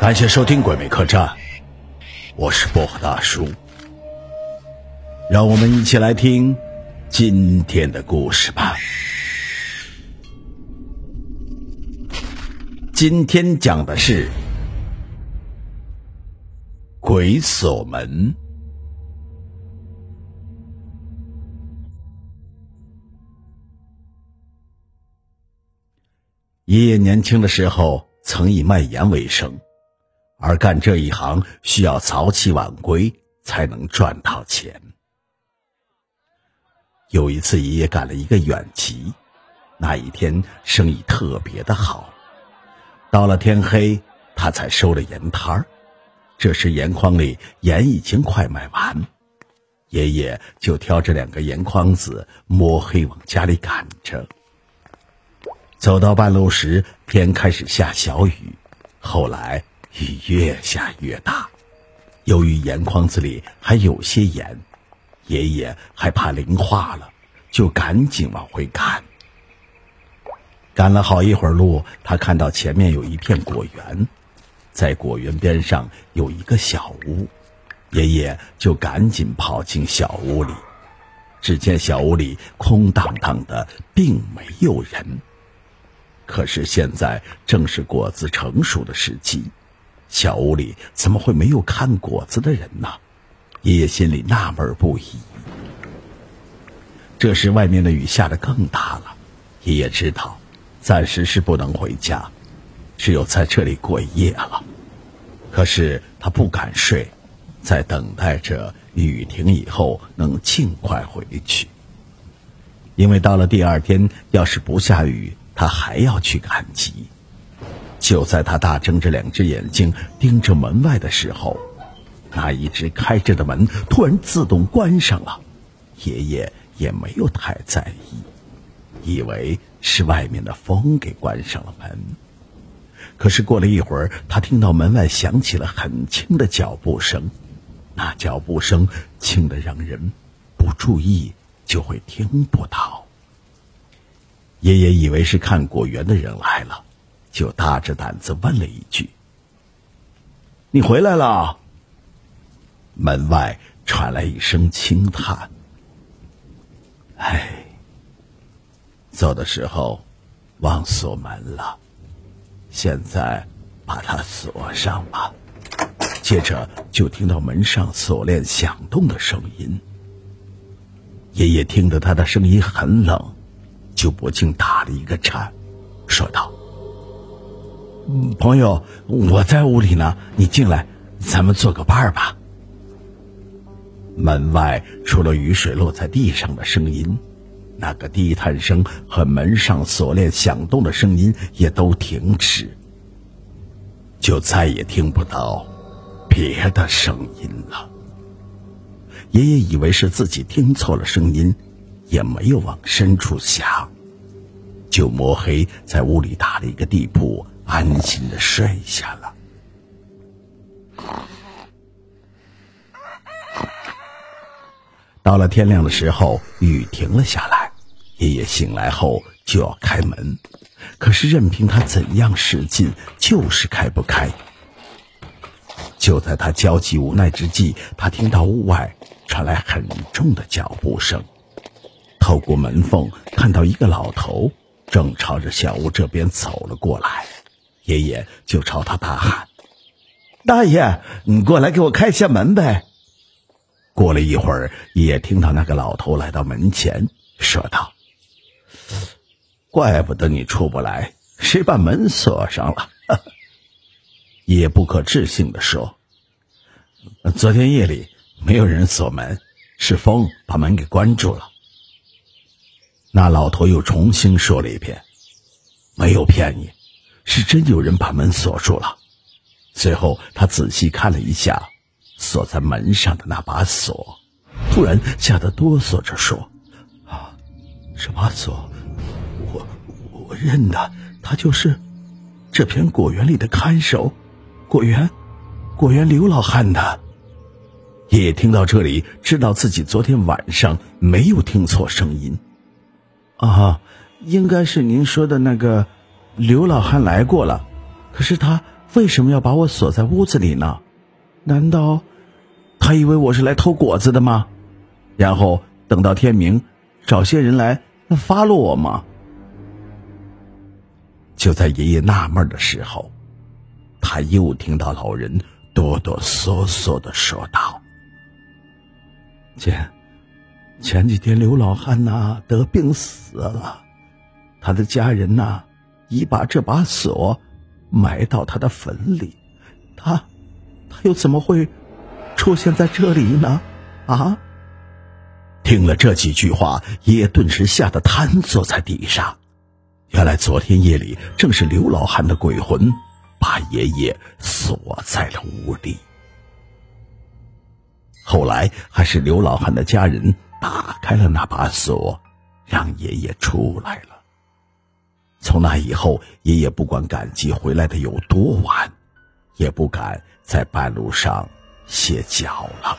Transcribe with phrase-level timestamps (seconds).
[0.00, 1.24] 感谢收听《鬼魅客栈》，
[2.34, 3.46] 我是薄荷大叔。
[5.30, 6.56] 让我们一起来听
[7.08, 8.74] 今天的故事吧。
[12.92, 14.28] 今天讲的是
[16.98, 18.34] 鬼锁门。
[26.66, 29.58] 爷爷年轻的时候曾以卖盐为生，
[30.38, 34.80] 而干这一行需要早起晚归才能赚到钱。
[37.10, 39.12] 有一次，爷爷赶了一个远集，
[39.76, 42.14] 那一天生意特别的好。
[43.10, 44.00] 到了天黑，
[44.36, 45.66] 他才收了盐摊儿。
[46.38, 49.04] 这时盐筐里盐已经快卖完，
[49.88, 54.24] 爷爷就挑着两个盐筐子，摸黑往家里赶着。
[55.82, 58.32] 走到半路时，天开始下小雨，
[59.00, 59.64] 后来
[59.98, 61.48] 雨越下越大。
[62.22, 64.60] 由于盐筐子里还有些盐，
[65.26, 67.10] 爷爷害怕淋化了，
[67.50, 69.02] 就赶紧往回赶。
[70.72, 74.06] 赶了好一会儿路，他看到前面有一片果园，
[74.70, 77.26] 在果园边上有一个小屋，
[77.90, 80.52] 爷爷就赶紧跑进小屋里。
[81.40, 85.20] 只见小屋里空荡荡的，并没有人。
[86.32, 89.44] 可是现在正是果子成熟的时机，
[90.08, 92.88] 小屋里怎么会没有看果子的人呢？
[93.60, 95.02] 爷爷心里纳闷不已。
[97.18, 99.14] 这时外面的雨下得更大了，
[99.64, 100.38] 爷爷知道，
[100.80, 102.30] 暂时是不能回家，
[102.96, 104.64] 只有在这里过夜了。
[105.50, 107.10] 可是他不敢睡，
[107.60, 111.68] 在等待着雨停以后能尽快回去，
[112.96, 115.36] 因为到了第二天，要是不下雨。
[115.62, 117.06] 他还要去赶集。
[118.00, 121.56] 就在他大睁着两只眼睛盯着门外的时候，
[122.32, 125.40] 那一直开着的门突然自动关上了。
[126.02, 131.96] 爷爷也没有太在意，以为是外面的风给关上了门。
[133.16, 137.30] 可是过了一会儿，他听到门外响起了很轻的脚步声，
[137.94, 138.88] 那脚步声
[139.20, 140.10] 轻的让人
[140.56, 141.34] 不注意
[141.64, 143.06] 就会听不到。
[144.62, 146.84] 爷爷以为是看果园的人来了，
[147.32, 149.10] 就大着胆子问了一句
[150.70, 151.58] ：“你回来了？”
[152.94, 155.50] 门外传来一声轻叹
[157.18, 157.66] ：“哎，
[159.10, 160.00] 走的时候
[160.60, 161.76] 忘锁门了，
[162.70, 163.44] 现在
[163.84, 165.32] 把它锁上吧。”
[166.22, 169.80] 接着就听到门上锁链响动的声音。
[171.32, 173.34] 爷爷听着他的声音很冷。
[174.02, 175.52] 就不禁打了一个颤，
[176.08, 176.50] 说道
[178.36, 180.88] ：“朋友，我在屋里呢，你进来，
[181.20, 182.36] 咱们做个伴儿吧。”
[184.18, 187.16] 门外除了雨水落在地上的声音，
[187.76, 192.76] 那个低叹声和门上锁链响动的声音也都停止，
[194.18, 195.64] 就再也听不到
[196.28, 197.88] 别的声音了。
[199.30, 201.54] 爷爷以为是自己听错了声音。
[202.12, 203.90] 也没有往深处想，
[204.90, 209.34] 就摸黑在屋里打了一个地铺，安心的睡下了。
[215.22, 217.72] 到了天亮的时候，雨停了下来，
[218.18, 220.38] 爷爷醒来后就要开门，
[220.98, 224.28] 可是任凭他怎样使劲，就是开不开。
[225.96, 228.94] 就在他焦急无奈之际，他听到屋外
[229.26, 231.24] 传来很重的脚步声。
[232.22, 234.52] 透过门缝看到一个老头
[234.86, 237.26] 正朝着小屋这边走了过来，
[237.82, 239.48] 爷爷就朝他大喊
[240.46, 242.84] ：“大爷，你过来给我开下门呗！”
[243.92, 247.08] 过了一会儿，爷爷听到那个老头来到门前，
[247.40, 247.92] 说道
[249.72, 252.88] ：“怪不得你出不来，谁把门锁上了？”
[254.46, 255.96] 爷爷不可置信的说
[257.36, 258.08] ：“昨天夜里
[258.46, 259.40] 没有人锁门，
[259.76, 261.48] 是风把门给关住了。”
[263.14, 265.02] 那老头又重新说了一遍
[265.94, 266.70] ：“没有骗你，
[267.24, 268.96] 是真有人把门锁住了。”
[269.74, 271.68] 随后他仔细看了一下
[272.16, 274.18] 锁在门上的那把锁，
[274.70, 276.50] 突然吓得哆嗦着说
[277.06, 277.36] ：“啊，
[277.98, 278.70] 这把锁，
[279.52, 279.66] 我
[280.10, 280.90] 我认得，
[281.22, 281.78] 他就是
[282.50, 284.12] 这片果园里的看守，
[284.68, 285.10] 果园，
[285.76, 286.98] 果园刘老汉的。”
[288.08, 292.38] 爷爷听到这里，知道自己昨天晚上没有听错声音。
[293.48, 293.80] 啊，
[294.20, 295.86] 应该是您说的那个
[296.36, 297.66] 刘老汉来过了，
[298.12, 298.62] 可是他
[298.94, 300.78] 为什么要把我锁在屋子里呢？
[301.42, 302.02] 难道
[302.78, 304.46] 他以为我是来偷果子的吗？
[305.16, 306.62] 然后等到天明，
[307.04, 309.02] 找些人来发落我吗？
[311.34, 313.10] 就在爷爷纳闷的时候，
[314.00, 315.40] 他又听到老人
[315.74, 317.82] 哆哆嗦嗦的说道
[319.58, 319.84] ：“姐
[320.82, 323.82] 前几天刘老汉呐得病死了，
[324.60, 325.62] 他的家人呐
[326.08, 327.40] 已把这把锁
[327.88, 329.36] 埋到他的坟里，
[329.96, 330.24] 他
[330.90, 331.68] 他又怎么会
[332.36, 333.60] 出现在这里呢？
[334.06, 334.38] 啊！”
[335.62, 339.38] 听了这几句话，爷爷顿时吓得瘫坐在地上。
[340.10, 342.92] 原来昨天夜里，正是刘老汉的鬼魂
[343.38, 345.96] 把爷爷锁在了屋里。
[348.24, 352.20] 后来还是刘老汉的家人打开了那把锁，
[352.64, 354.22] 让爷爷出来了。
[355.40, 358.92] 从那以后，爷爷不管赶集回来的有多晚，
[359.56, 361.48] 也不敢在半路上
[361.86, 362.96] 歇脚了。